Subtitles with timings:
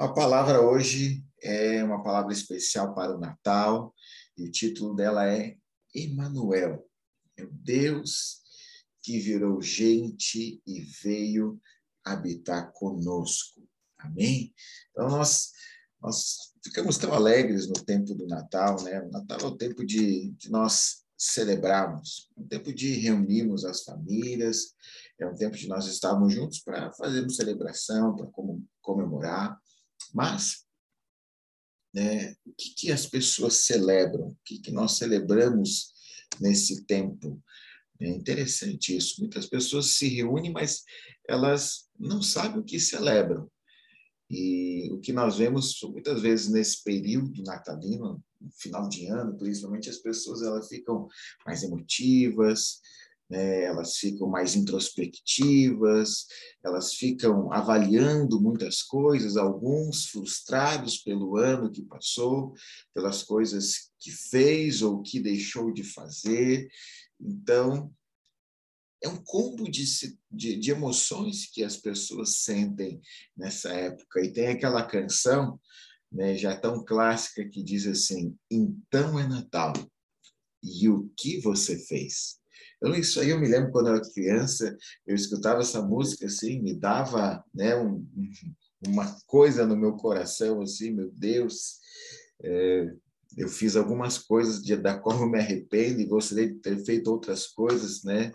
[0.00, 3.92] A palavra hoje é uma palavra especial para o Natal
[4.36, 5.56] e o título dela é
[5.92, 6.88] Emanuel.
[7.36, 8.40] É o Deus
[9.02, 11.60] que virou gente e veio
[12.04, 13.60] habitar conosco.
[13.98, 14.54] Amém?
[14.92, 15.50] Então nós
[16.00, 19.02] nós ficamos tão alegres no tempo do Natal, né?
[19.02, 23.82] O Natal é o tempo de, de nós celebrarmos, é um tempo de reunirmos as
[23.82, 24.76] famílias,
[25.18, 28.30] é um tempo de nós estarmos juntos para fazermos celebração, para
[28.80, 29.60] comemorar.
[30.14, 30.66] Mas
[31.94, 34.28] né, o que, que as pessoas celebram?
[34.28, 35.92] O que, que nós celebramos
[36.40, 37.42] nesse tempo?
[38.00, 39.20] É interessante isso.
[39.20, 40.84] Muitas pessoas se reúnem, mas
[41.28, 43.50] elas não sabem o que celebram.
[44.30, 49.88] E o que nós vemos muitas vezes nesse período natalino, no final de ano, principalmente
[49.88, 51.08] as pessoas elas ficam
[51.46, 52.80] mais emotivas,
[53.28, 53.64] né?
[53.64, 56.26] elas ficam mais introspectivas,
[56.64, 62.54] elas ficam avaliando muitas coisas, alguns frustrados pelo ano que passou,
[62.94, 66.68] pelas coisas que fez ou que deixou de fazer.
[67.20, 67.92] Então,
[69.02, 69.84] é um combo de,
[70.30, 73.00] de, de emoções que as pessoas sentem
[73.36, 74.20] nessa época.
[74.24, 75.60] E tem aquela canção
[76.10, 79.72] né, já tão clássica que diz assim: Então é Natal,
[80.62, 82.37] e o que você fez?
[82.78, 84.76] Então, isso aí eu me lembro quando eu era criança,
[85.06, 88.06] eu escutava essa música assim, me dava né, um,
[88.86, 91.78] uma coisa no meu coração, assim, meu Deus,
[92.42, 92.92] é,
[93.36, 97.10] eu fiz algumas coisas de, da qual eu me arrependo e gostaria de ter feito
[97.10, 98.32] outras coisas, né?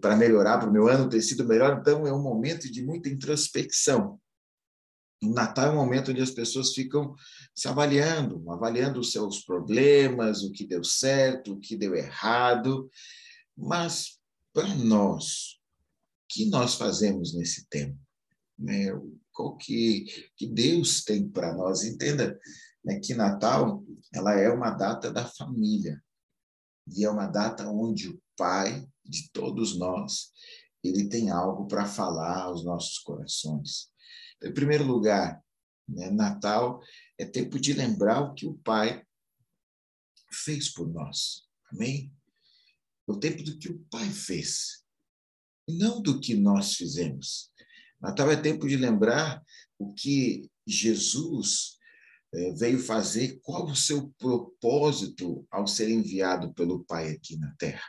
[0.00, 3.08] Para melhorar, para o meu ano ter sido melhor, então é um momento de muita
[3.08, 4.18] introspecção.
[5.22, 7.14] O Natal é um momento onde as pessoas ficam
[7.54, 12.88] se avaliando, avaliando os seus problemas, o que deu certo, o que deu errado.
[13.56, 14.18] Mas,
[14.52, 15.58] para nós,
[16.22, 17.98] o que nós fazemos nesse tempo?
[18.56, 18.86] Né?
[19.32, 20.04] Qual que,
[20.36, 21.84] que Deus tem para nós?
[21.84, 22.38] Entenda
[22.84, 26.02] né, que Natal ela é uma data da família.
[26.96, 30.30] E é uma data onde o Pai de todos nós,
[30.82, 33.90] ele tem algo para falar aos nossos corações.
[34.42, 35.42] Em primeiro lugar,
[35.88, 36.80] né, Natal
[37.18, 39.04] é tempo de lembrar o que o Pai
[40.30, 41.46] fez por nós.
[41.72, 42.12] Amém?
[43.08, 44.84] É o tempo do que o Pai fez,
[45.68, 47.50] não do que nós fizemos.
[48.00, 49.42] Natal é tempo de lembrar
[49.78, 51.78] o que Jesus
[52.32, 57.84] eh, veio fazer, qual o seu propósito ao ser enviado pelo Pai aqui na Terra.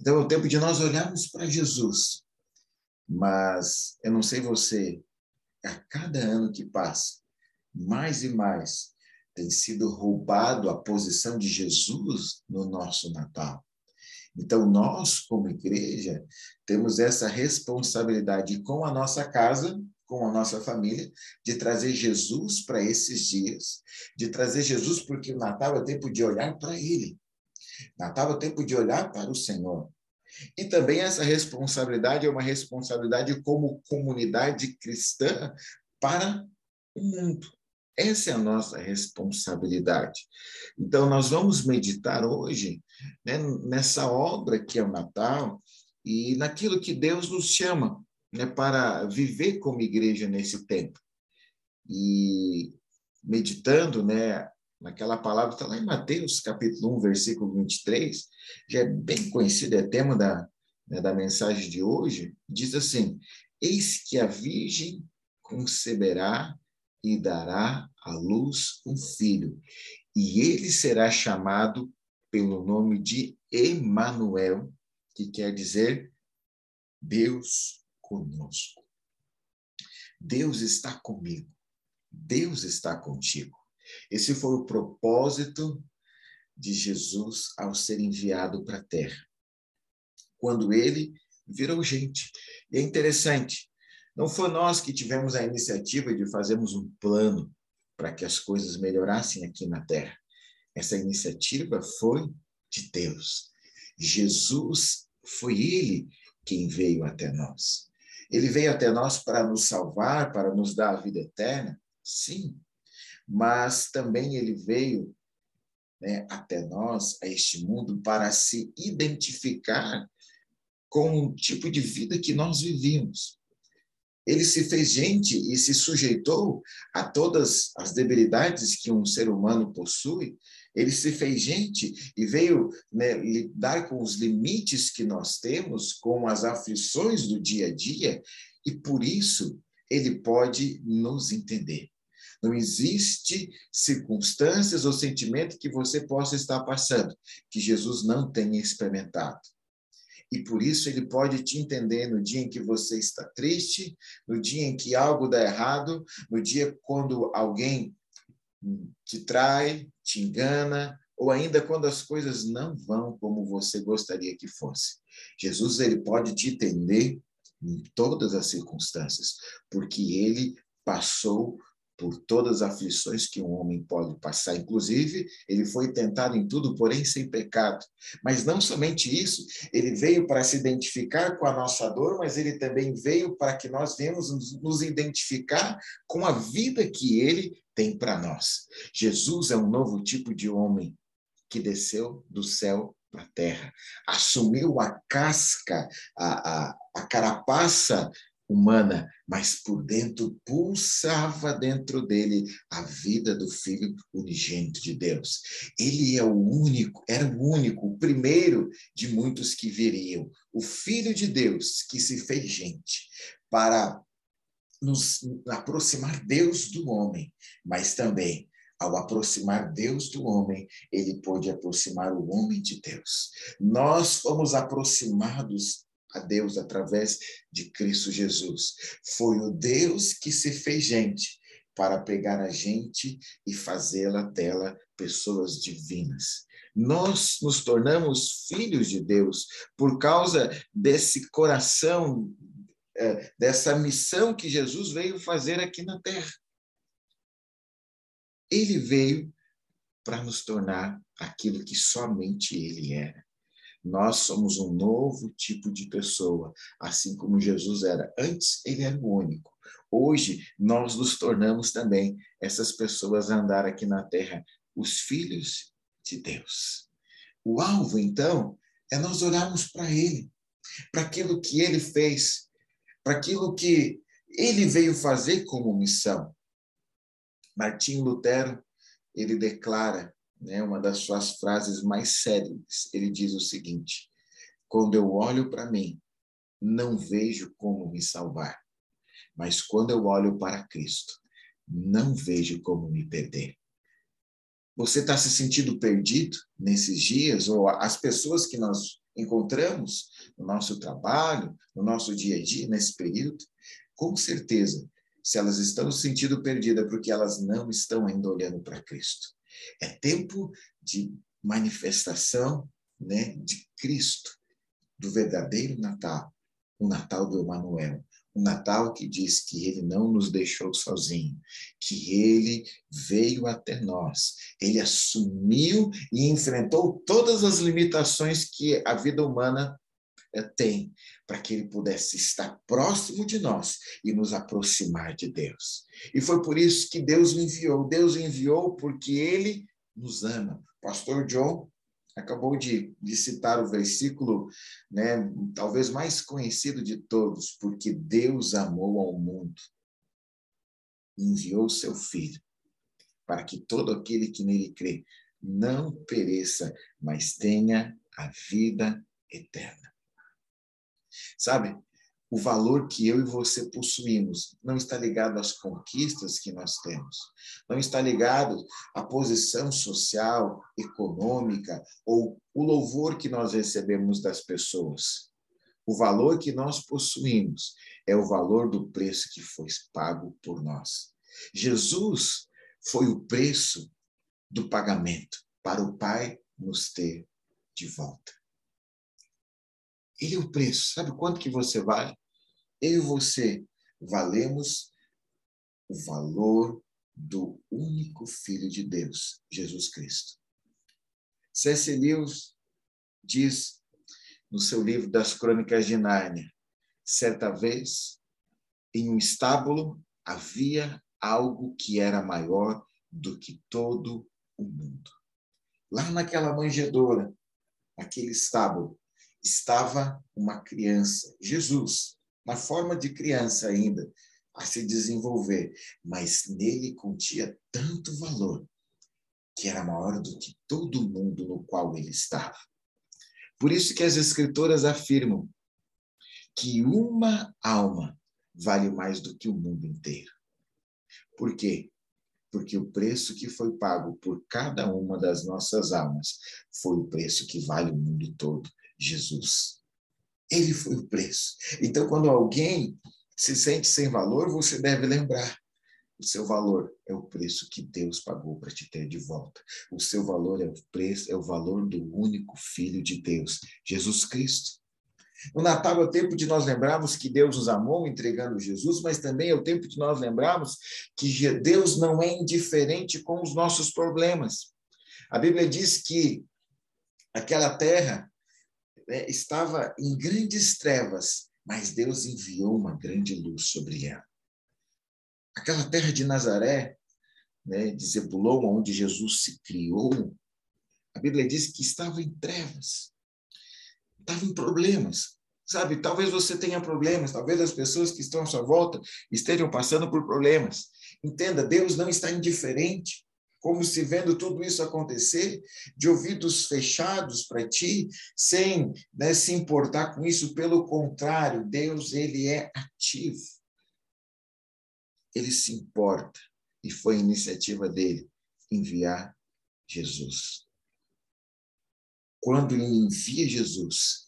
[0.00, 2.22] Então é o tempo de nós olharmos para Jesus.
[3.08, 5.00] Mas eu não sei você,
[5.66, 7.16] a cada ano que passa,
[7.74, 8.96] mais e mais
[9.36, 13.62] tem sido roubado a posição de Jesus no nosso Natal.
[14.34, 16.24] Então, nós, como igreja,
[16.66, 21.10] temos essa responsabilidade com a nossa casa, com a nossa família,
[21.44, 23.82] de trazer Jesus para esses dias,
[24.16, 27.18] de trazer Jesus, porque o Natal é tempo de olhar para Ele.
[27.98, 29.90] Natal é tempo de olhar para o Senhor.
[30.56, 35.54] E também essa responsabilidade é uma responsabilidade como comunidade cristã
[36.00, 36.44] para
[36.94, 37.48] o mundo.
[37.96, 40.20] Essa é a nossa responsabilidade.
[40.78, 42.82] Então, nós vamos meditar hoje
[43.24, 45.62] né, nessa obra que é o Natal
[46.04, 51.00] e naquilo que Deus nos chama né, para viver como igreja nesse tempo.
[51.88, 52.74] E
[53.24, 54.48] meditando né,
[54.80, 58.28] naquela palavra, está lá em Mateus, capítulo 1, versículo 23,
[58.68, 60.48] já é bem conhecido, é tema da,
[60.88, 63.18] né, da mensagem de hoje, diz assim:
[63.60, 65.04] Eis que a Virgem
[65.42, 66.58] conceberá
[67.02, 69.60] e dará à luz um filho,
[70.14, 71.92] e ele será chamado
[72.30, 74.72] pelo nome de Emanuel,
[75.14, 76.12] que quer dizer
[77.00, 78.84] Deus conosco.
[80.20, 81.50] Deus está comigo.
[82.10, 83.56] Deus está contigo.
[84.10, 85.82] Esse foi o propósito
[86.56, 89.26] de Jesus ao ser enviado para a terra.
[90.38, 91.12] Quando ele
[91.46, 92.30] virou gente.
[92.70, 93.70] E é interessante,
[94.16, 97.52] não foi nós que tivemos a iniciativa de fazermos um plano
[97.96, 100.16] para que as coisas melhorassem aqui na terra.
[100.74, 102.22] Essa iniciativa foi
[102.70, 103.50] de Deus.
[103.98, 106.08] Jesus foi ele
[106.44, 107.88] quem veio até nós.
[108.30, 111.80] Ele veio até nós para nos salvar, para nos dar a vida eterna?
[112.02, 112.58] Sim
[113.26, 115.14] mas também ele veio
[116.00, 120.08] né, até nós, a este mundo, para se identificar
[120.88, 123.38] com o tipo de vida que nós vivíamos.
[124.26, 126.60] Ele se fez gente e se sujeitou
[126.92, 130.36] a todas as debilidades que um ser humano possui.
[130.74, 136.26] Ele se fez gente e veio né, lidar com os limites que nós temos, com
[136.26, 138.20] as aflições do dia a dia,
[138.64, 141.88] e por isso ele pode nos entender.
[142.42, 147.16] Não existe circunstâncias ou sentimento que você possa estar passando
[147.50, 149.40] que Jesus não tenha experimentado.
[150.30, 153.96] E por isso ele pode te entender no dia em que você está triste,
[154.26, 157.94] no dia em que algo dá errado, no dia quando alguém
[159.04, 164.48] te trai, te engana, ou ainda quando as coisas não vão como você gostaria que
[164.48, 164.96] fosse.
[165.38, 167.18] Jesus ele pode te entender
[167.62, 169.36] em todas as circunstâncias,
[169.70, 170.54] porque ele
[170.84, 171.58] passou
[171.96, 174.56] por todas as aflições que um homem pode passar.
[174.56, 177.84] Inclusive, ele foi tentado em tudo, porém sem pecado.
[178.22, 182.58] Mas não somente isso, ele veio para se identificar com a nossa dor, mas ele
[182.58, 188.18] também veio para que nós venhamos nos identificar com a vida que ele tem para
[188.18, 188.66] nós.
[188.94, 190.96] Jesus é um novo tipo de homem
[191.48, 193.72] que desceu do céu para a terra,
[194.06, 195.88] assumiu a casca,
[196.18, 198.10] a, a, a carapaça
[198.48, 205.40] humana, mas por dentro pulsava dentro dele a vida do Filho unigênito de Deus.
[205.78, 211.12] Ele é o único, era o único, o primeiro de muitos que viriam, o Filho
[211.12, 213.08] de Deus que se fez gente
[213.50, 214.00] para
[214.80, 217.32] nos aproximar Deus do homem,
[217.64, 223.30] mas também ao aproximar Deus do homem, ele pôde aproximar o homem de Deus.
[223.58, 225.85] Nós fomos aproximados
[226.16, 227.18] a Deus através
[227.52, 228.74] de Cristo Jesus.
[229.16, 231.38] Foi o Deus que se fez gente
[231.74, 236.46] para pegar a gente e fazê-la dela pessoas divinas.
[236.74, 239.46] Nós nos tornamos filhos de Deus
[239.76, 242.34] por causa desse coração,
[242.96, 246.32] é, dessa missão que Jesus veio fazer aqui na terra.
[248.50, 249.32] Ele veio
[250.04, 253.25] para nos tornar aquilo que somente ele era.
[253.86, 258.12] Nós somos um novo tipo de pessoa, assim como Jesus era.
[258.18, 259.52] Antes, ele era o único.
[259.88, 264.44] Hoje, nós nos tornamos também essas pessoas a andar aqui na terra,
[264.74, 265.72] os filhos
[266.04, 266.90] de Deus.
[267.44, 268.58] O alvo, então,
[268.92, 270.28] é nós olharmos para ele,
[270.90, 272.48] para aquilo que ele fez,
[273.04, 276.34] para aquilo que ele veio fazer como missão.
[277.56, 278.60] Martim Lutero,
[279.14, 282.88] ele declara né, uma das suas frases mais célebres.
[282.92, 284.10] Ele diz o seguinte:
[284.68, 286.00] Quando eu olho para mim,
[286.60, 288.58] não vejo como me salvar,
[289.34, 291.14] mas quando eu olho para Cristo,
[291.68, 293.56] não vejo como me perder.
[294.76, 297.48] Você está se sentindo perdido nesses dias?
[297.48, 302.94] Ou as pessoas que nós encontramos no nosso trabalho, no nosso dia a dia, nesse
[302.94, 303.42] período?
[303.94, 304.86] Com certeza,
[305.24, 309.28] se elas estão se sentindo perdidas, porque elas não estão ainda olhando para Cristo.
[309.80, 310.50] É tempo
[310.82, 312.68] de manifestação
[313.00, 314.30] né, de Cristo,
[314.98, 316.34] do verdadeiro Natal,
[316.78, 318.04] o Natal do Emanuel,
[318.34, 321.40] o Natal que diz que ele não nos deixou sozinho,
[321.80, 322.64] que ele
[323.08, 329.78] veio até nós, ele assumiu e enfrentou todas as limitações que a vida humana
[330.34, 330.92] eh, tem,
[331.26, 335.84] para que ele pudesse estar próximo de nós e nos aproximar de Deus.
[336.14, 337.88] E foi por isso que Deus o enviou.
[337.88, 340.62] Deus o enviou porque ele nos ama.
[340.80, 341.68] Pastor John
[342.14, 344.48] acabou de, de citar o versículo,
[344.90, 349.60] né, talvez mais conhecido de todos, porque Deus amou ao mundo
[351.18, 352.40] e enviou seu filho
[353.26, 355.04] para que todo aquele que nele crê
[355.42, 359.95] não pereça, mas tenha a vida eterna.
[361.38, 361.76] Sabe?
[362.28, 367.18] O valor que eu e você possuímos não está ligado às conquistas que nós temos,
[367.68, 375.30] não está ligado à posição social, econômica ou o louvor que nós recebemos das pessoas.
[375.86, 377.74] O valor que nós possuímos
[378.08, 381.12] é o valor do preço que foi pago por nós.
[381.54, 382.48] Jesus
[382.88, 383.88] foi o preço
[384.50, 387.26] do pagamento para o Pai nos ter
[387.76, 388.32] de volta.
[390.20, 390.92] Ele é o preço.
[390.94, 392.16] Sabe quanto que você vale?
[392.80, 393.64] Eu e você
[394.00, 394.92] valemos
[395.88, 396.82] o valor
[397.14, 400.38] do único Filho de Deus, Jesus Cristo.
[401.52, 401.96] C.S.
[401.96, 402.54] Lewis
[403.24, 403.80] diz
[404.50, 406.50] no seu livro das Crônicas de Nárnia,
[407.04, 408.20] certa vez,
[408.94, 415.10] em um estábulo havia algo que era maior do que todo o mundo.
[415.90, 417.32] Lá naquela manjedoura,
[417.96, 418.98] aquele estábulo,
[419.46, 424.10] estava uma criança, Jesus, na forma de criança ainda,
[424.54, 425.72] a se desenvolver,
[426.04, 428.66] mas nele continha tanto valor
[429.56, 432.56] que era maior do que todo mundo no qual ele estava.
[433.58, 435.48] Por isso que as escritoras afirmam
[436.54, 438.18] que uma alma
[438.54, 440.30] vale mais do que o mundo inteiro.
[441.36, 441.90] Por quê?
[442.50, 446.38] Porque o preço que foi pago por cada uma das nossas almas
[446.80, 449.76] foi o preço que vale o mundo todo, Jesus.
[450.50, 451.56] Ele foi o preço.
[451.80, 452.98] Então, quando alguém
[453.36, 455.58] se sente sem valor, você deve lembrar:
[456.18, 459.60] o seu valor é o preço que Deus pagou para te ter de volta.
[459.90, 464.24] O seu valor é o preço, é o valor do único Filho de Deus, Jesus
[464.24, 464.80] Cristo.
[465.54, 469.18] O Natal é o tempo de nós lembrarmos que Deus nos amou entregando Jesus, mas
[469.18, 470.78] também é o tempo de nós lembrarmos
[471.14, 471.28] que
[471.60, 474.72] Deus não é indiferente com os nossos problemas.
[475.30, 476.44] A Bíblia diz que
[477.34, 478.30] aquela terra
[479.08, 484.24] né, estava em grandes trevas, mas Deus enviou uma grande luz sobre ela.
[485.56, 486.96] Aquela terra de Nazaré,
[487.64, 490.36] né, de Zebulon, onde Jesus se criou,
[491.14, 493.16] a Bíblia diz que estava em trevas
[494.26, 495.36] estava em problemas.
[495.64, 499.00] Sabe, talvez você tenha problemas, talvez as pessoas que estão à sua volta
[499.32, 500.90] estejam passando por problemas.
[501.24, 503.25] Entenda, Deus não está indiferente,
[503.66, 505.60] como se vendo tudo isso acontecer,
[505.96, 510.54] de ouvidos fechados para ti, sem né, se importar com isso.
[510.54, 513.42] Pelo contrário, Deus ele é ativo.
[515.34, 516.38] Ele se importa
[516.84, 518.30] e foi iniciativa dele
[518.70, 519.36] enviar
[519.84, 520.68] Jesus.
[522.40, 524.25] Quando ele envia Jesus,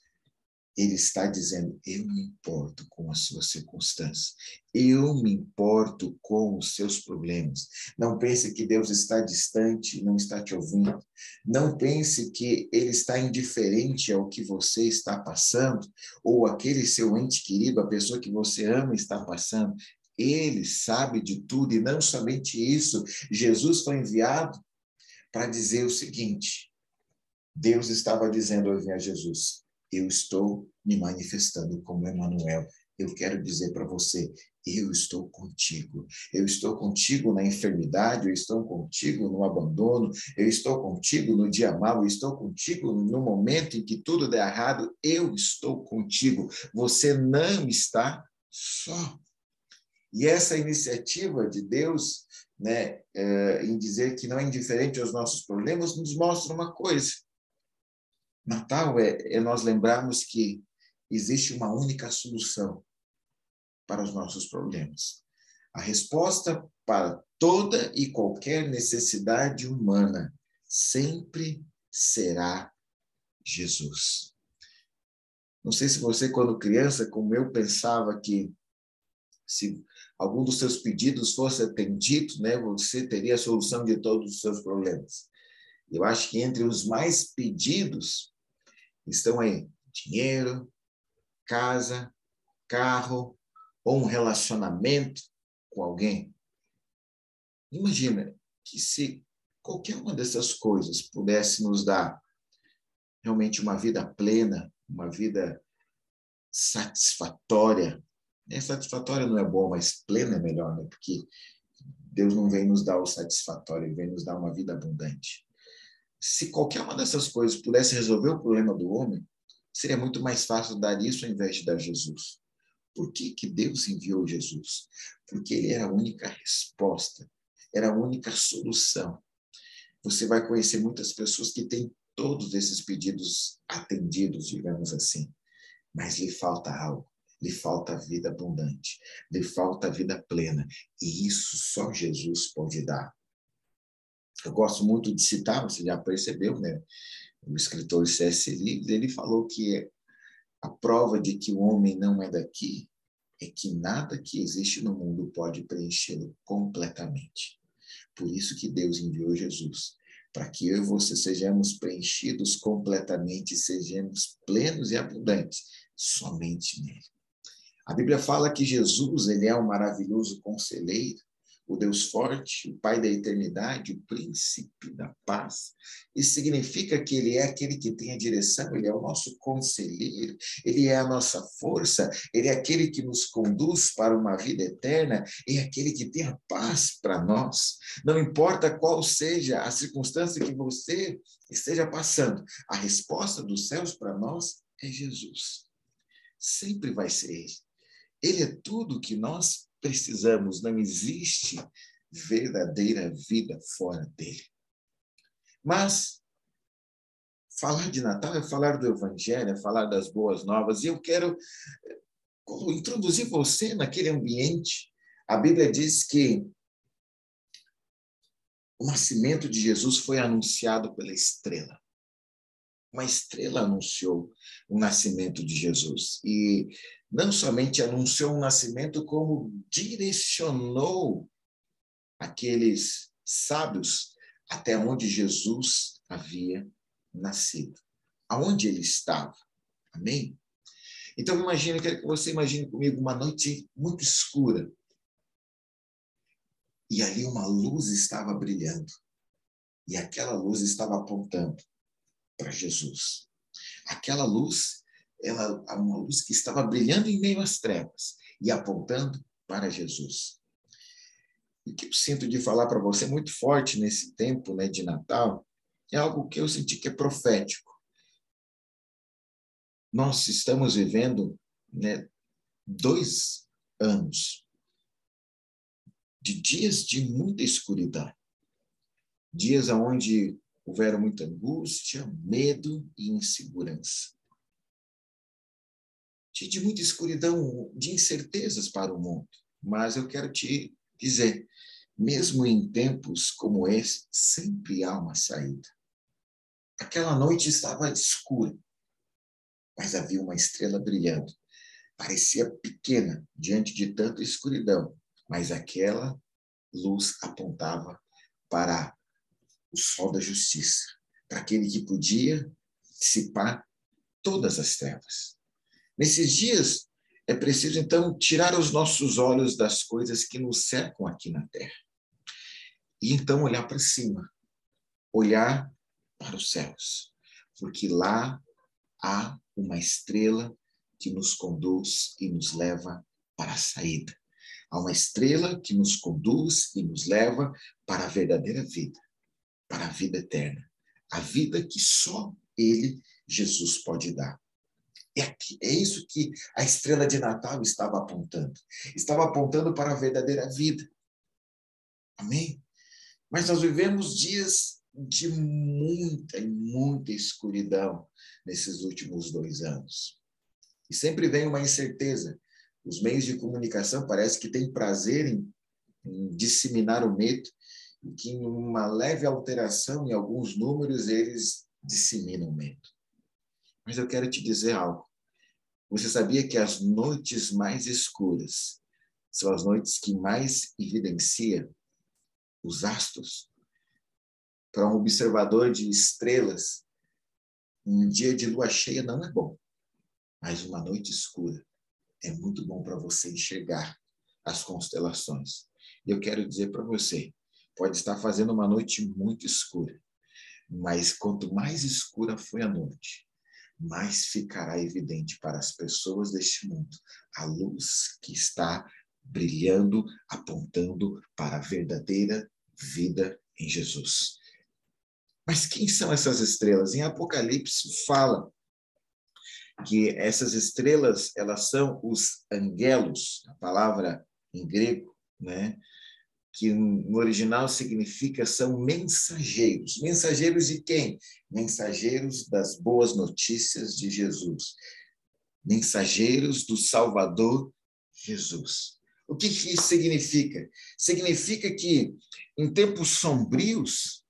[0.78, 4.34] ele está dizendo: Eu me importo com as suas circunstâncias,
[4.72, 7.68] eu me importo com os seus problemas.
[7.98, 10.96] Não pense que Deus está distante, não está te ouvindo.
[11.44, 15.84] Não pense que ele está indiferente ao que você está passando,
[16.22, 19.74] ou aquele seu ente querido, a pessoa que você ama, está passando.
[20.16, 24.56] Ele sabe de tudo, e não somente isso, Jesus foi enviado
[25.32, 26.70] para dizer o seguinte:
[27.54, 32.66] Deus estava dizendo a Jesus: Eu estou me manifestando como Emmanuel.
[32.98, 34.32] Eu quero dizer para você,
[34.66, 36.06] eu estou contigo.
[36.34, 41.76] Eu estou contigo na enfermidade, eu estou contigo no abandono, eu estou contigo no dia
[41.78, 46.48] mau, eu estou contigo no momento em que tudo der errado, eu estou contigo.
[46.74, 49.18] Você não está só.
[50.12, 52.26] E essa iniciativa de Deus,
[52.58, 57.12] né, é, em dizer que não é indiferente aos nossos problemas, nos mostra uma coisa
[58.48, 60.64] Natal é, é nós lembrarmos que
[61.10, 62.82] existe uma única solução
[63.86, 65.22] para os nossos problemas.
[65.74, 72.72] A resposta para toda e qualquer necessidade humana sempre será
[73.44, 74.32] Jesus.
[75.62, 78.50] Não sei se você, quando criança, como eu, pensava que
[79.46, 79.84] se
[80.18, 84.62] algum dos seus pedidos fosse atendido, né, você teria a solução de todos os seus
[84.62, 85.28] problemas.
[85.90, 88.32] Eu acho que entre os mais pedidos
[89.10, 90.72] estão aí dinheiro,
[91.46, 92.12] casa,
[92.68, 93.38] carro
[93.84, 95.22] ou um relacionamento
[95.70, 96.34] com alguém.
[97.72, 98.34] Imagina
[98.64, 99.24] que se
[99.62, 102.20] qualquer uma dessas coisas pudesse nos dar
[103.22, 105.62] realmente uma vida plena, uma vida
[106.50, 108.02] satisfatória.
[108.50, 110.84] É, satisfatória não é bom, mas plena é melhor, né?
[110.88, 111.28] Porque
[112.12, 115.47] Deus não vem nos dar o satisfatório, ele vem nos dar uma vida abundante
[116.20, 119.26] se qualquer uma dessas coisas pudesse resolver o problema do homem,
[119.72, 122.40] seria muito mais fácil dar isso ao invés de dar Jesus.
[122.94, 124.88] Por que, que Deus enviou Jesus?
[125.28, 127.30] Porque ele era a única resposta,
[127.74, 129.18] era a única solução.
[130.02, 135.32] Você vai conhecer muitas pessoas que têm todos esses pedidos atendidos, digamos assim,
[135.94, 137.08] mas lhe falta algo,
[137.40, 138.98] lhe falta vida abundante,
[139.30, 140.66] lhe falta vida plena,
[141.00, 143.14] e isso só Jesus pode dar
[144.44, 146.82] eu gosto muito de citar, você já percebeu, né?
[147.46, 148.50] O escritor C.S.
[148.50, 149.88] Lewis, ele falou que
[150.60, 152.88] a prova de que o homem não é daqui
[153.40, 157.58] é que nada que existe no mundo pode preenchê-lo completamente.
[158.14, 159.96] Por isso que Deus enviou Jesus,
[160.32, 165.64] para que eu e você sejamos preenchidos completamente, sejamos plenos e abundantes
[165.96, 167.04] somente nele.
[167.86, 171.20] A Bíblia fala que Jesus, ele é um maravilhoso conselheiro,
[171.68, 175.74] o Deus forte, o Pai da eternidade, o príncipe da paz.
[176.16, 180.36] Isso significa que ele é aquele que tem a direção, ele é o nosso conselheiro,
[180.64, 185.22] ele é a nossa força, ele é aquele que nos conduz para uma vida eterna,
[185.46, 187.76] é aquele que tem a paz para nós.
[188.04, 191.20] Não importa qual seja a circunstância que você
[191.50, 195.66] esteja passando, a resposta dos céus para nós é Jesus.
[196.38, 197.54] Sempre vai ser ele.
[198.22, 201.56] Ele é tudo que nós precisamos, não existe
[202.10, 204.44] verdadeira vida fora dele.
[205.62, 206.22] Mas
[207.60, 211.36] falar de Natal é falar do Evangelho, é falar das boas novas, e eu quero
[212.68, 214.90] introduzir você naquele ambiente,
[215.28, 216.46] a Bíblia diz que
[218.80, 221.78] o nascimento de Jesus foi anunciado pela estrela.
[222.92, 224.32] Uma estrela anunciou
[224.68, 226.20] o nascimento de Jesus.
[226.24, 226.68] E
[227.10, 231.28] não somente anunciou o nascimento, como direcionou
[232.18, 234.16] aqueles sábios
[234.48, 236.66] até onde Jesus havia
[237.12, 237.78] nascido,
[238.28, 239.36] aonde ele estava.
[239.92, 240.38] Amém?
[241.16, 244.70] Então imagine, quero que você imagine comigo uma noite muito escura.
[246.90, 248.90] E ali uma luz estava brilhando.
[249.86, 251.62] E aquela luz estava apontando
[252.38, 253.28] para Jesus.
[253.88, 254.84] Aquela luz,
[255.22, 260.38] ela uma luz que estava brilhando em meio às trevas e apontando para Jesus.
[261.66, 265.46] o que eu sinto de falar para você muito forte nesse tempo né, de Natal
[265.92, 267.72] é algo que eu senti que é profético.
[269.92, 271.38] Nós estamos vivendo
[271.72, 272.08] né,
[272.66, 273.48] dois
[273.80, 274.46] anos
[276.20, 278.12] de dias de muita escuridão,
[279.32, 284.12] dias onde houveram muita angústia, medo e insegurança.
[286.34, 289.28] De muita escuridão, de incertezas para o mundo.
[289.60, 291.48] Mas eu quero te dizer,
[291.96, 295.68] mesmo em tempos como esse, sempre há uma saída.
[296.78, 298.56] Aquela noite estava escura,
[299.76, 301.32] mas havia uma estrela brilhando.
[301.96, 304.96] Parecia pequena diante de tanta escuridão,
[305.28, 306.16] mas aquela
[306.72, 308.00] luz apontava
[308.48, 308.96] para
[309.72, 310.84] o sol da justiça,
[311.28, 312.50] para aquele que podia
[312.98, 313.64] dissipar
[314.22, 315.36] todas as trevas.
[315.96, 316.88] Nesses dias,
[317.26, 321.74] é preciso então tirar os nossos olhos das coisas que nos cercam aqui na terra
[323.00, 324.28] e então olhar para cima,
[325.12, 325.70] olhar
[326.18, 327.12] para os céus,
[327.58, 328.40] porque lá
[329.02, 330.56] há uma estrela
[330.98, 333.06] que nos conduz e nos leva
[333.36, 334.16] para a saída.
[334.70, 337.52] Há uma estrela que nos conduz e nos leva
[337.86, 339.00] para a verdadeira vida,
[339.68, 340.68] para a vida eterna,
[341.12, 344.40] a vida que só Ele, Jesus, pode dar.
[345.16, 348.54] É, é isso que a estrela de Natal estava apontando.
[348.94, 350.88] Estava apontando para a verdadeira vida.
[352.16, 352.62] Amém?
[353.30, 358.06] Mas nós vivemos dias de muita e muita escuridão
[358.44, 360.18] nesses últimos dois anos.
[360.90, 362.40] E sempre vem uma incerteza.
[362.84, 365.52] Os meios de comunicação parece que têm prazer em,
[366.04, 367.48] em disseminar o medo
[368.16, 372.80] que uma leve alteração em alguns números eles disseminam o medo.
[373.84, 375.06] Mas eu quero te dizer algo.
[375.90, 378.80] Você sabia que as noites mais escuras
[379.30, 381.68] são as noites que mais evidenciam
[382.62, 383.50] os astros
[384.72, 386.84] para um observador de estrelas,
[387.86, 389.56] um dia de lua cheia não é bom,
[390.42, 391.64] mas uma noite escura
[392.22, 393.96] é muito bom para você enxergar
[394.44, 395.66] as constelações.
[396.06, 397.32] Eu quero dizer para você,
[397.78, 399.98] pode estar fazendo uma noite muito escura,
[400.68, 403.26] mas quanto mais escura foi a noite,
[403.78, 406.94] mais ficará evidente para as pessoas deste mundo
[407.36, 408.84] a luz que está
[409.22, 412.50] brilhando, apontando para a verdadeira
[412.94, 414.38] vida em Jesus.
[415.46, 416.94] Mas quem são essas estrelas?
[416.94, 418.50] Em Apocalipse fala
[419.86, 425.78] que essas estrelas, elas são os angelos, a palavra em grego, né?
[426.58, 429.98] Que no original significa são mensageiros.
[430.02, 431.16] Mensageiros de quem?
[431.48, 434.74] Mensageiros das boas notícias de Jesus.
[435.64, 437.72] Mensageiros do Salvador
[438.12, 438.98] Jesus.
[439.28, 440.68] O que, isso significa?
[440.98, 442.12] Significa que
[442.58, 444.24] em tempos sombrios,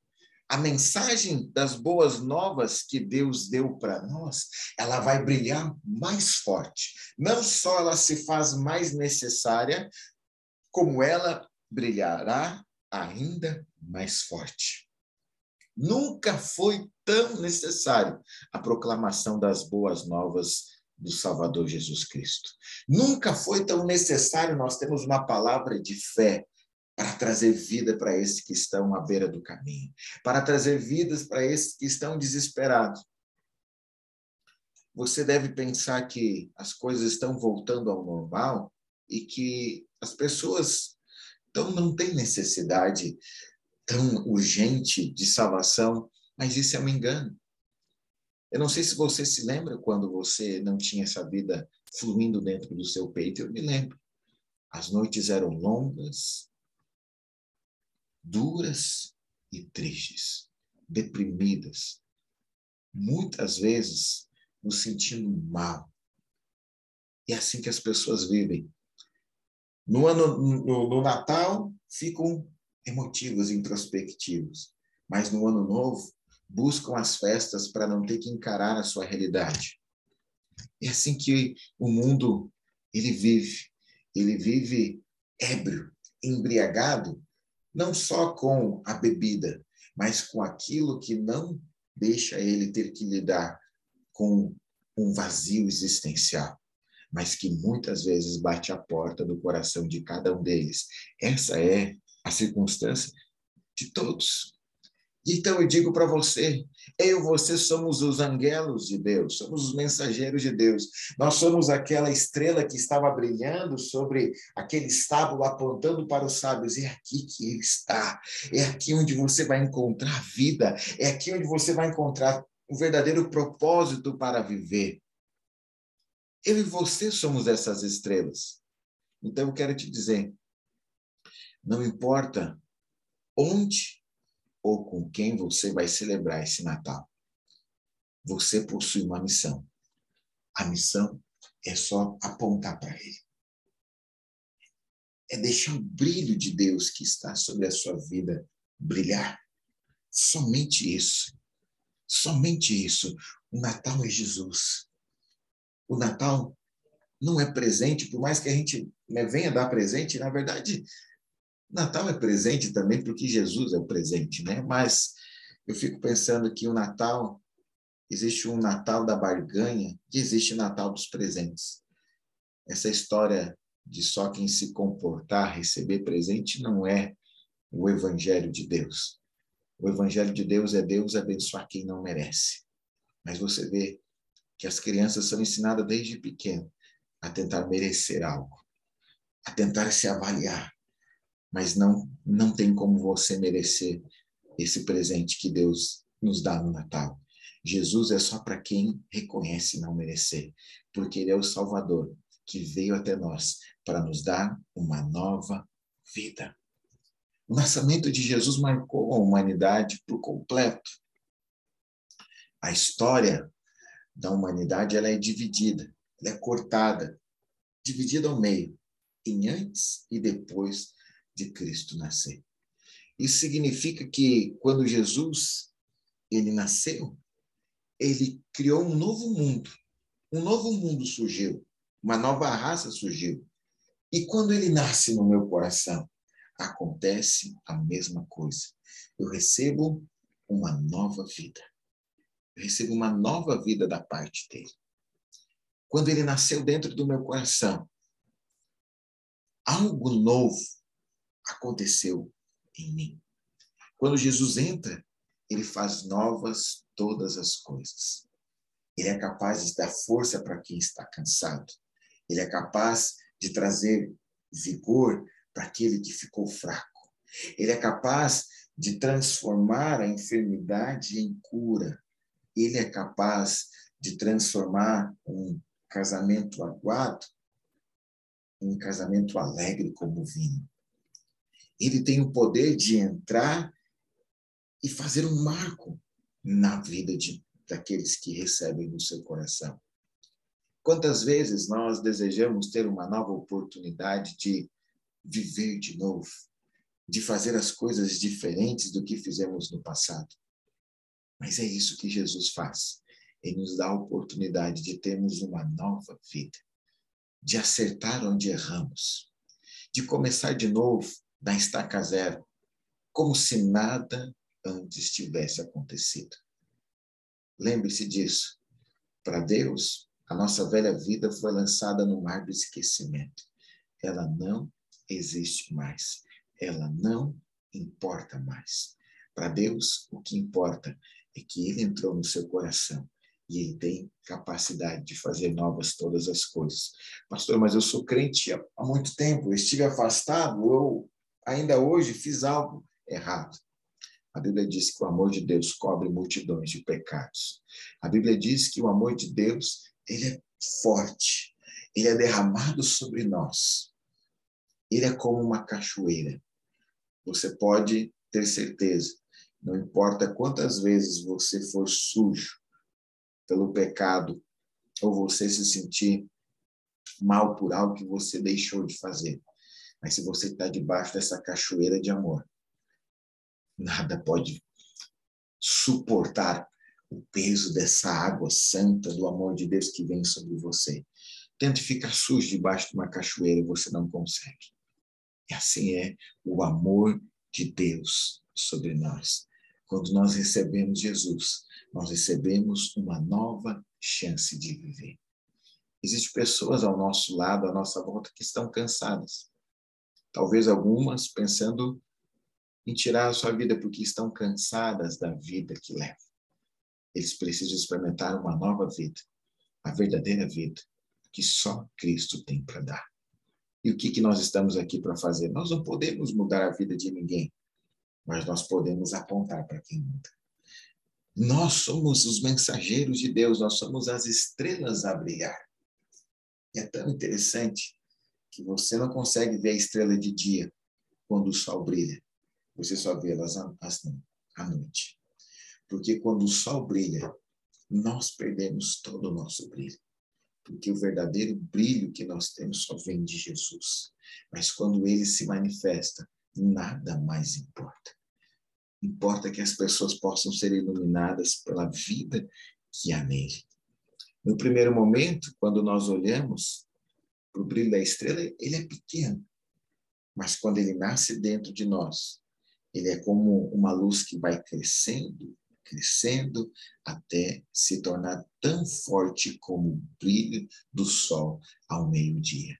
[0.50, 6.92] a mensagem das boas novas que Deus deu para nós, ela vai brilhar mais forte.
[7.16, 9.88] Não só ela se faz mais necessária,
[10.70, 14.88] como ela brilhará ainda mais forte.
[15.76, 18.20] Nunca foi tão necessário
[18.52, 22.50] a proclamação das boas novas do Salvador Jesus Cristo.
[22.88, 26.44] Nunca foi tão necessário nós termos uma palavra de fé,
[26.98, 31.44] para trazer vida para esses que estão à beira do caminho, para trazer vidas para
[31.44, 33.06] esses que estão desesperados.
[34.92, 38.72] Você deve pensar que as coisas estão voltando ao normal
[39.08, 40.97] e que as pessoas
[41.58, 43.18] então não têm necessidade
[43.84, 47.36] tão urgente de salvação, mas isso é um engano.
[48.52, 51.68] Eu não sei se você se lembra quando você não tinha essa vida
[51.98, 53.98] fluindo dentro do seu peito, eu me lembro.
[54.70, 56.48] As noites eram longas,
[58.22, 59.16] duras
[59.52, 60.48] e tristes,
[60.88, 62.00] deprimidas,
[62.94, 64.28] muitas vezes
[64.62, 65.92] nos sentindo mal.
[67.26, 68.72] E é assim que as pessoas vivem.
[69.88, 72.46] No ano no, no Natal ficam
[72.86, 74.74] emotivos, introspectivos,
[75.08, 76.12] mas no ano novo
[76.46, 79.80] buscam as festas para não ter que encarar a sua realidade.
[80.82, 82.52] É assim que o mundo
[82.92, 83.66] ele vive.
[84.14, 85.02] Ele vive
[85.40, 85.90] ébrio,
[86.22, 87.22] embriagado,
[87.74, 89.64] não só com a bebida,
[89.96, 91.58] mas com aquilo que não
[91.96, 93.58] deixa ele ter que lidar
[94.12, 94.54] com
[94.96, 96.58] um vazio existencial
[97.12, 100.86] mas que muitas vezes bate a porta do coração de cada um deles.
[101.20, 101.94] Essa é
[102.24, 103.12] a circunstância
[103.76, 104.58] de todos.
[105.26, 106.64] Então eu digo para você,
[106.98, 110.88] eu e você somos os angelos de Deus, somos os mensageiros de Deus.
[111.18, 116.78] Nós somos aquela estrela que estava brilhando sobre aquele estábulo apontando para os sábios.
[116.78, 118.18] É aqui que ele está.
[118.52, 120.74] É aqui onde você vai encontrar vida.
[120.98, 124.98] É aqui onde você vai encontrar o verdadeiro propósito para viver.
[126.48, 128.62] Eu e você somos essas estrelas.
[129.22, 130.34] Então eu quero te dizer,
[131.62, 132.58] não importa
[133.36, 134.02] onde
[134.62, 137.06] ou com quem você vai celebrar esse Natal,
[138.24, 139.68] você possui uma missão.
[140.56, 141.22] A missão
[141.66, 143.20] é só apontar para ele.
[145.30, 149.38] É deixar o brilho de Deus que está sobre a sua vida brilhar.
[150.10, 151.36] Somente isso.
[152.06, 153.14] Somente isso.
[153.52, 154.87] O Natal é Jesus
[155.88, 156.56] o Natal
[157.20, 160.84] não é presente, por mais que a gente né, venha dar presente, na verdade,
[161.70, 164.62] Natal é presente também porque Jesus é o presente, né?
[164.62, 165.14] Mas
[165.66, 167.42] eu fico pensando que o Natal
[168.10, 171.82] existe um Natal da barganha e existe o Natal dos presentes.
[172.66, 177.14] Essa história de só quem se comportar receber presente não é
[177.70, 179.20] o evangelho de Deus.
[179.78, 182.62] O evangelho de Deus é Deus abençoar quem não merece.
[183.24, 184.00] Mas você vê
[184.58, 186.70] que as crianças são ensinadas desde pequeno
[187.22, 188.56] a tentar merecer algo,
[189.46, 190.72] a tentar se avaliar,
[191.52, 194.02] mas não não tem como você merecer
[194.58, 197.20] esse presente que Deus nos dá no Natal.
[197.64, 200.52] Jesus é só para quem reconhece não merecer,
[200.92, 202.14] porque ele é o Salvador
[202.46, 205.68] que veio até nós para nos dar uma nova
[206.14, 206.56] vida.
[207.46, 210.90] O nascimento de Jesus marcou a humanidade por completo.
[212.60, 213.50] A história
[214.18, 217.18] da humanidade ela é dividida, ela é cortada,
[217.84, 218.76] dividida ao meio,
[219.24, 220.92] em antes e depois
[221.34, 222.42] de Cristo nascer.
[223.16, 225.72] Isso significa que quando Jesus
[226.30, 227.16] ele nasceu,
[227.98, 229.70] ele criou um novo mundo.
[230.32, 231.64] Um novo mundo surgiu,
[232.02, 233.46] uma nova raça surgiu.
[234.12, 236.08] E quando ele nasce no meu coração,
[236.58, 238.66] acontece a mesma coisa.
[239.18, 240.04] Eu recebo
[240.48, 241.60] uma nova vida.
[242.58, 244.72] Eu recebo uma nova vida da parte dele.
[245.88, 247.88] Quando ele nasceu dentro do meu coração,
[249.64, 250.58] algo novo
[251.46, 252.34] aconteceu
[252.76, 253.22] em mim.
[253.96, 255.06] Quando Jesus entra,
[255.48, 258.26] ele faz novas todas as coisas.
[258.96, 261.72] Ele é capaz de dar força para quem está cansado.
[262.28, 264.12] Ele é capaz de trazer
[264.52, 267.14] vigor para aquele que ficou fraco.
[267.56, 272.02] Ele é capaz de transformar a enfermidade em cura
[272.64, 273.68] ele é capaz
[274.00, 277.26] de transformar um casamento aguado
[278.60, 280.68] em um casamento alegre como vinho.
[281.80, 283.72] Ele tem o poder de entrar
[284.82, 286.00] e fazer um marco
[286.42, 289.80] na vida de, daqueles que recebem no seu coração.
[290.82, 294.70] Quantas vezes nós desejamos ter uma nova oportunidade de
[295.24, 296.30] viver de novo,
[297.08, 300.28] de fazer as coisas diferentes do que fizemos no passado?
[301.38, 303.00] Mas é isso que Jesus faz.
[303.42, 306.58] Ele nos dá a oportunidade de termos uma nova vida,
[307.42, 309.32] de acertar onde erramos,
[309.94, 311.08] de começar de novo
[311.40, 312.44] da estaca zero,
[313.12, 316.36] como se nada antes tivesse acontecido.
[317.58, 318.58] Lembre-se disso.
[319.24, 323.44] Para Deus, a nossa velha vida foi lançada no mar do esquecimento.
[324.02, 324.70] Ela não
[325.08, 326.22] existe mais.
[326.60, 327.36] Ela não
[327.72, 328.96] importa mais.
[329.34, 330.98] Para Deus, o que importa
[331.36, 333.08] é que ele entrou no seu coração
[333.48, 336.92] e ele tem capacidade de fazer novas todas as coisas.
[337.28, 341.10] Pastor, mas eu sou crente há muito tempo, estive afastado, ou
[341.46, 343.56] ainda hoje fiz algo errado.
[344.34, 347.62] A Bíblia diz que o amor de Deus cobre multidões de pecados.
[348.02, 350.42] A Bíblia diz que o amor de Deus, ele é
[350.82, 351.56] forte,
[351.96, 353.92] ele é derramado sobre nós.
[354.90, 356.40] Ele é como uma cachoeira.
[357.24, 359.14] Você pode ter certeza
[359.62, 362.58] não importa quantas vezes você for sujo
[363.46, 364.42] pelo pecado,
[365.02, 366.26] ou você se sentir
[367.20, 369.40] mal por algo que você deixou de fazer.
[370.02, 372.48] Mas se você está debaixo dessa cachoeira de amor,
[373.76, 374.62] nada pode
[375.60, 376.68] suportar
[377.10, 381.04] o peso dessa água santa do amor de Deus que vem sobre você.
[381.58, 384.72] Tente ficar sujo debaixo de uma cachoeira e você não consegue.
[385.50, 387.20] E assim é o amor
[387.52, 389.46] de Deus sobre nós.
[389.86, 395.18] Quando nós recebemos Jesus, nós recebemos uma nova chance de viver.
[396.02, 399.50] Existem pessoas ao nosso lado, à nossa volta, que estão cansadas.
[400.32, 402.00] Talvez algumas pensando
[402.86, 406.16] em tirar a sua vida porque estão cansadas da vida que levam.
[407.14, 409.20] Eles precisam experimentar uma nova vida,
[409.82, 410.80] a verdadeira vida
[411.32, 413.06] que só Cristo tem para dar.
[413.84, 415.48] E o que, que nós estamos aqui para fazer?
[415.50, 417.52] Nós não podemos mudar a vida de ninguém,
[418.28, 420.30] mas nós podemos apontar para quem muda.
[421.34, 425.58] Nós somos os mensageiros de Deus, nós somos as estrelas a brilhar.
[426.74, 427.96] E é tão interessante
[428.50, 430.70] que você não consegue ver a estrela de dia
[431.26, 432.22] quando o sol brilha.
[432.76, 435.18] Você só vê elas à noite.
[435.88, 437.32] Porque quando o sol brilha,
[437.88, 439.98] nós perdemos todo o nosso brilho.
[440.62, 444.12] Porque o verdadeiro brilho que nós temos só vem de Jesus.
[444.52, 448.17] Mas quando ele se manifesta, nada mais importa.
[449.02, 452.46] Importa que as pessoas possam ser iluminadas pela vida
[452.92, 453.64] que há nele.
[454.44, 456.86] No primeiro momento, quando nós olhamos
[457.52, 459.44] para o brilho da estrela, ele é pequeno.
[460.34, 462.40] Mas quando ele nasce dentro de nós,
[462.94, 466.72] ele é como uma luz que vai crescendo, crescendo,
[467.04, 472.76] até se tornar tão forte como o brilho do sol ao meio-dia.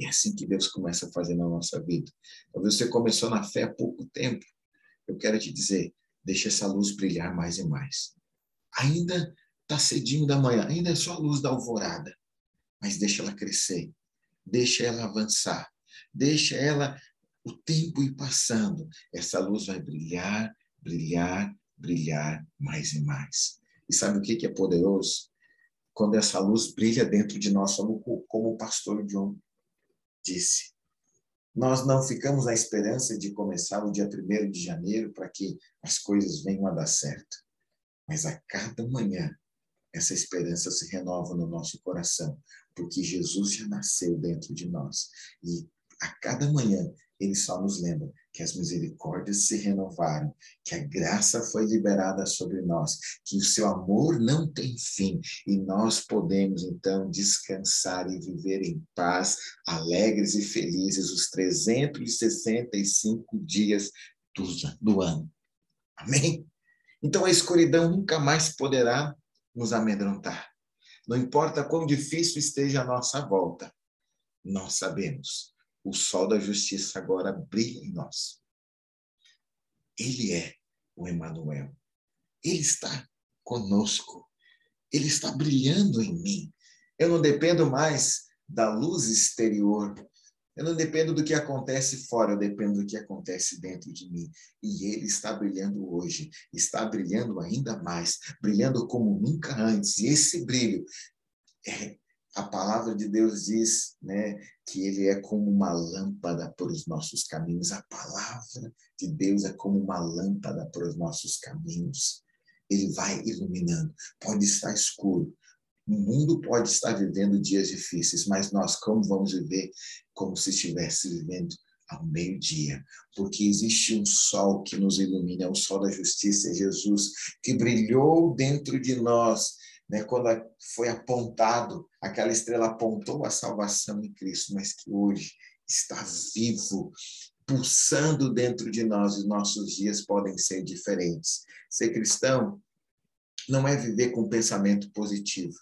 [0.00, 2.12] É assim que Deus começa a fazer na nossa vida.
[2.52, 4.44] Talvez você começou na fé há pouco tempo.
[5.06, 8.14] Eu quero te dizer, deixa essa luz brilhar mais e mais.
[8.78, 12.16] Ainda está cedinho da manhã, ainda é só a luz da alvorada,
[12.80, 13.90] mas deixa ela crescer,
[14.44, 15.70] deixa ela avançar,
[16.12, 16.96] deixa ela
[17.44, 23.60] o tempo ir passando, essa luz vai brilhar, brilhar, brilhar mais e mais.
[23.88, 25.30] E sabe o que é poderoso?
[25.94, 29.38] Quando essa luz brilha dentro de nós, como o pastor John
[30.24, 30.75] disse.
[31.56, 35.98] Nós não ficamos na esperança de começar o dia 1 de janeiro para que as
[35.98, 37.38] coisas venham a dar certo.
[38.06, 39.34] Mas a cada manhã,
[39.90, 42.38] essa esperança se renova no nosso coração,
[42.74, 45.08] porque Jesus já nasceu dentro de nós.
[45.42, 45.66] E
[46.02, 51.40] a cada manhã ele só nos lembra que as misericórdias se renovaram, que a graça
[51.40, 57.10] foi liberada sobre nós, que o seu amor não tem fim e nós podemos então
[57.10, 63.90] descansar e viver em paz, alegres e felizes os 365 dias
[64.36, 64.44] do,
[64.82, 65.32] do ano.
[65.96, 66.46] Amém?
[67.02, 69.16] Então a escuridão nunca mais poderá
[69.54, 70.50] nos amedrontar.
[71.08, 73.72] Não importa quão difícil esteja a nossa volta,
[74.44, 75.55] nós sabemos
[75.86, 78.40] o sol da justiça agora brilha em nós.
[79.96, 80.52] Ele é
[80.96, 81.74] o Emanuel.
[82.42, 83.08] Ele está
[83.44, 84.28] conosco.
[84.92, 86.52] Ele está brilhando em mim.
[86.98, 89.94] Eu não dependo mais da luz exterior.
[90.56, 94.28] Eu não dependo do que acontece fora, eu dependo do que acontece dentro de mim.
[94.62, 99.98] E ele está brilhando hoje, está brilhando ainda mais, brilhando como nunca antes.
[99.98, 100.84] E esse brilho
[101.64, 101.96] é
[102.36, 107.24] a palavra de Deus diz né, que ele é como uma lâmpada para os nossos
[107.24, 107.72] caminhos.
[107.72, 112.22] A palavra de Deus é como uma lâmpada para os nossos caminhos.
[112.68, 113.92] Ele vai iluminando.
[114.20, 115.34] Pode estar escuro.
[115.88, 119.70] O mundo pode estar vivendo dias difíceis, mas nós como vamos viver?
[120.12, 121.56] Como se estivesse vivendo
[121.88, 126.54] ao meio-dia, porque existe um sol que nos ilumina, é o sol da justiça, é
[126.54, 129.54] Jesus, que brilhou dentro de nós
[129.88, 130.28] né, quando
[130.74, 135.32] foi apontado, aquela estrela apontou a salvação em Cristo, mas que hoje
[135.68, 135.96] está
[136.34, 136.92] vivo,
[137.46, 141.44] pulsando dentro de nós, os nossos dias podem ser diferentes.
[141.70, 142.60] Ser cristão
[143.48, 145.56] não é viver com pensamento positivo,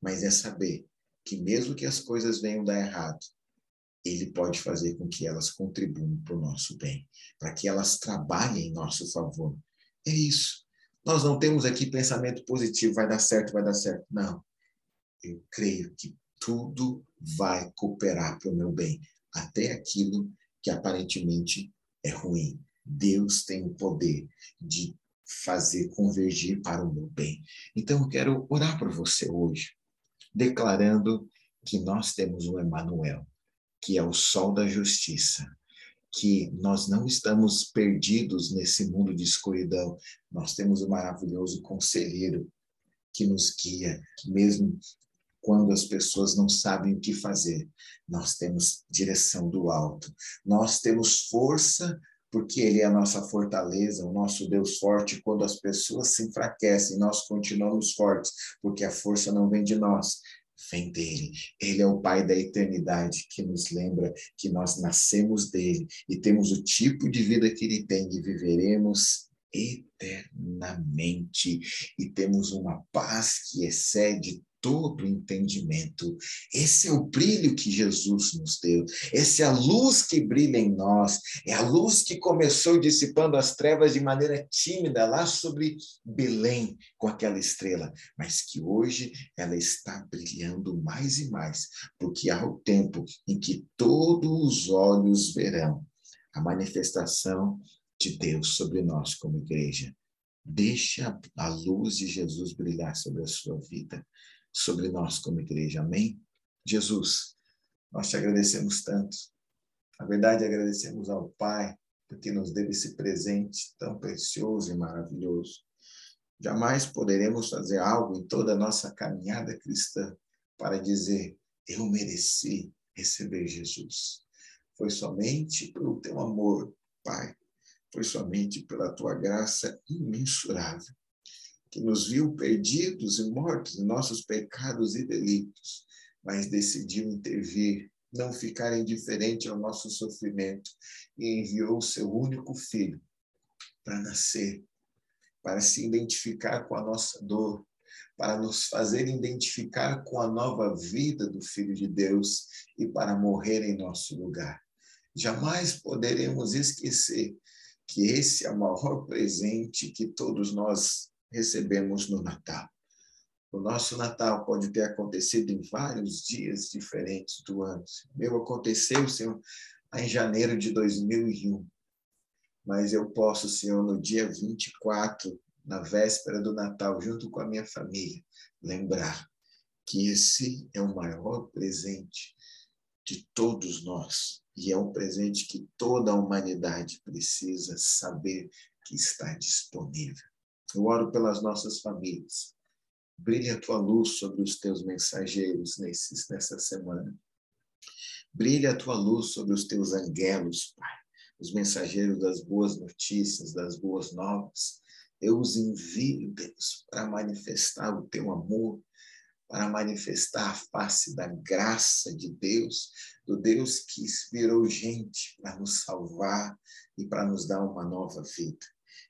[0.00, 0.86] mas é saber
[1.24, 3.20] que mesmo que as coisas venham dar errado,
[4.04, 8.68] ele pode fazer com que elas contribuam para o nosso bem, para que elas trabalhem
[8.68, 9.56] em nosso favor.
[10.06, 10.61] É isso.
[11.04, 14.06] Nós não temos aqui pensamento positivo, vai dar certo, vai dar certo.
[14.10, 14.42] Não.
[15.22, 17.04] Eu creio que tudo
[17.36, 19.00] vai cooperar para o meu bem,
[19.34, 20.30] até aquilo
[20.62, 21.72] que aparentemente
[22.04, 22.60] é ruim.
[22.84, 24.26] Deus tem o poder
[24.60, 24.96] de
[25.44, 27.42] fazer convergir para o meu bem.
[27.74, 29.72] Então eu quero orar por você hoje,
[30.34, 31.28] declarando
[31.64, 33.26] que nós temos o Emanuel,
[33.80, 35.46] que é o sol da justiça,
[36.12, 39.96] que nós não estamos perdidos nesse mundo de escuridão.
[40.30, 42.48] Nós temos um maravilhoso conselheiro
[43.12, 44.78] que nos guia, mesmo
[45.40, 47.68] quando as pessoas não sabem o que fazer.
[48.08, 50.12] Nós temos direção do alto.
[50.44, 51.98] Nós temos força
[52.30, 55.20] porque Ele é a nossa fortaleza, o nosso Deus forte.
[55.22, 60.20] Quando as pessoas se enfraquecem, nós continuamos fortes, porque a força não vem de nós,
[60.70, 61.32] vem dele.
[61.60, 66.52] Ele é o Pai da eternidade que nos lembra que nós nascemos dele e temos
[66.52, 71.60] o tipo de vida que ele tem e viveremos eternamente.
[71.98, 76.16] E temos uma paz que excede todo entendimento.
[76.54, 78.86] Esse é o brilho que Jesus nos deu.
[79.12, 81.18] Essa é a luz que brilha em nós.
[81.46, 87.08] É a luz que começou dissipando as trevas de maneira tímida lá sobre Belém com
[87.08, 93.04] aquela estrela, mas que hoje ela está brilhando mais e mais, porque há o tempo
[93.26, 95.84] em que todos os olhos verão
[96.32, 97.60] a manifestação
[98.00, 99.94] de Deus sobre nós como igreja.
[100.44, 104.04] Deixa a luz de Jesus brilhar sobre a sua vida
[104.52, 105.80] sobre nós como igreja.
[105.80, 106.20] Amém?
[106.66, 107.36] Jesus,
[107.90, 109.16] nós te agradecemos tanto.
[109.98, 111.76] Na verdade, agradecemos ao Pai
[112.08, 115.60] porque nos deu esse presente tão precioso e maravilhoso.
[116.38, 120.14] Jamais poderemos fazer algo em toda a nossa caminhada cristã
[120.58, 124.26] para dizer, eu mereci receber Jesus.
[124.76, 127.34] Foi somente pelo teu amor, Pai.
[127.92, 130.94] Foi somente pela tua graça imensurável
[131.72, 135.86] que nos viu perdidos e mortos em nossos pecados e delitos,
[136.22, 140.70] mas decidiu intervir, não ficar indiferente ao nosso sofrimento
[141.16, 143.00] e enviou seu único filho
[143.82, 144.62] para nascer,
[145.42, 147.66] para se identificar com a nossa dor,
[148.18, 153.64] para nos fazer identificar com a nova vida do Filho de Deus e para morrer
[153.64, 154.60] em nosso lugar.
[155.16, 157.34] Jamais poderemos esquecer
[157.86, 162.68] que esse é o maior presente que todos nós recebemos no Natal.
[163.50, 167.84] O nosso Natal pode ter acontecido em vários dias diferentes do ano.
[168.14, 169.40] O meu aconteceu, Senhor,
[169.94, 171.66] em janeiro de 2001.
[172.64, 177.66] Mas eu posso, Senhor, no dia 24, na véspera do Natal, junto com a minha
[177.66, 178.24] família,
[178.62, 179.28] lembrar
[179.84, 182.34] que esse é o maior presente
[183.04, 184.42] de todos nós.
[184.56, 188.48] E é um presente que toda a humanidade precisa saber
[188.86, 190.31] que está disponível.
[190.74, 192.54] Eu oro pelas nossas famílias.
[193.18, 197.16] Brilha a tua luz sobre os teus mensageiros nesses, nessa semana.
[198.32, 200.96] Brilha a tua luz sobre os teus angelos, Pai,
[201.38, 204.80] os mensageiros das boas notícias, das boas novas.
[205.20, 208.82] Eu os envio, Deus, para manifestar o teu amor,
[209.48, 212.90] para manifestar a face da graça de Deus,
[213.26, 216.58] do Deus que virou gente para nos salvar
[216.96, 218.66] e para nos dar uma nova vida.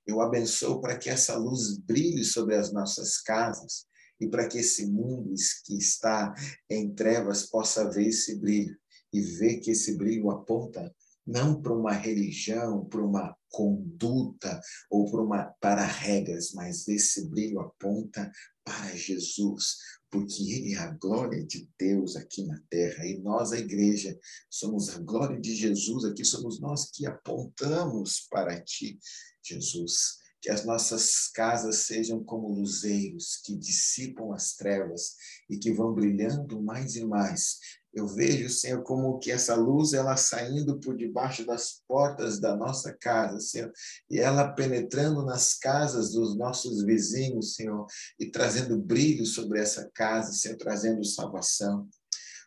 [0.07, 3.87] Eu abençoo para que essa luz brilhe sobre as nossas casas
[4.21, 5.35] e para que esse mundo
[5.65, 6.35] que está
[6.71, 8.77] em trevas possa ver esse brilho
[9.13, 10.93] e ver que esse brilho aponta
[11.27, 14.61] não para uma religião, para uma conduta
[14.91, 18.31] ou para, uma, para regras, mas esse brilho aponta
[18.65, 19.77] para Jesus,
[20.13, 24.17] porque Ele é a glória de Deus aqui na terra e nós, a igreja,
[24.51, 28.99] somos a glória de Jesus aqui, somos nós que apontamos para Ti.
[29.43, 30.21] Jesus.
[30.41, 35.15] Que as nossas casas sejam como luzeiros que dissipam as trevas
[35.49, 37.59] e que vão brilhando mais e mais.
[37.93, 42.97] Eu vejo, Senhor, como que essa luz ela saindo por debaixo das portas da nossa
[42.99, 43.71] casa, Senhor,
[44.09, 47.87] e ela penetrando nas casas dos nossos vizinhos, Senhor,
[48.19, 51.87] e trazendo brilho sobre essa casa, Senhor, trazendo salvação.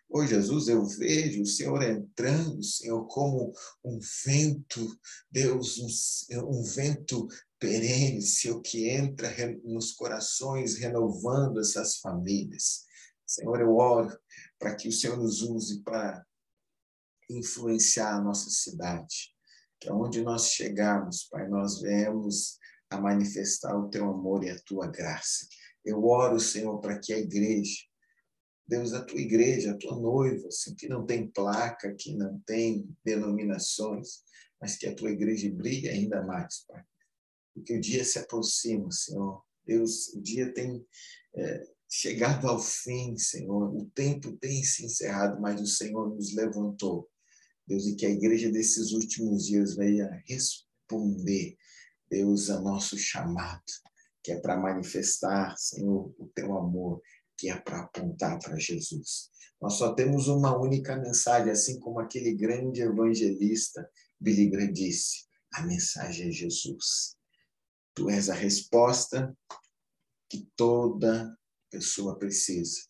[0.09, 3.51] Ô Jesus, eu vejo o Senhor entrando, Senhor, como
[3.83, 4.97] um vento,
[5.31, 7.27] Deus, um, um vento
[7.59, 9.29] perene, Senhor, que entra
[9.63, 12.85] nos corações, renovando essas famílias.
[13.25, 14.15] Senhor, eu oro
[14.65, 16.25] para que o Senhor nos use para
[17.29, 19.31] influenciar a nossa cidade,
[19.79, 22.57] que aonde nós chegarmos, Pai, nós venhamos
[22.89, 25.47] a manifestar o teu amor e a tua graça.
[25.85, 27.83] Eu oro, Senhor, para que a igreja
[28.67, 32.89] Deus, a tua igreja, a tua noiva, assim, que não tem placa, que não tem
[33.03, 34.23] denominações,
[34.59, 36.83] mas que a tua igreja brilhe ainda mais, Pai.
[37.53, 39.43] Porque o dia se aproxima, Senhor.
[39.63, 40.83] Deus, o dia tem
[41.35, 43.73] é, chegado ao fim, Senhor.
[43.73, 47.09] O tempo tem se encerrado, mas o Senhor nos levantou.
[47.65, 51.55] Deus, e que a igreja desses últimos dias venha responder,
[52.09, 53.63] Deus, a nosso chamado,
[54.21, 57.01] que é para manifestar, Senhor, o teu amor
[57.37, 59.29] que é para apontar para Jesus.
[59.61, 63.89] Nós só temos uma única mensagem, assim como aquele grande evangelista
[64.19, 67.15] Billy Graham disse: a mensagem é Jesus.
[67.93, 69.35] Tu és a resposta
[70.29, 71.35] que toda
[71.75, 72.87] pessoa precisa.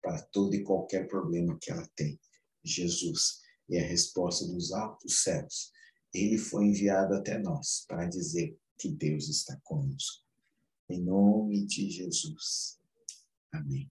[0.00, 2.18] para todo e qualquer problema que ela tem.
[2.64, 5.72] Jesus é a resposta dos altos céus.
[6.14, 10.24] Ele foi enviado até nós para dizer que Deus está conosco.
[10.88, 12.78] Em nome de Jesus.
[13.52, 13.90] Amém.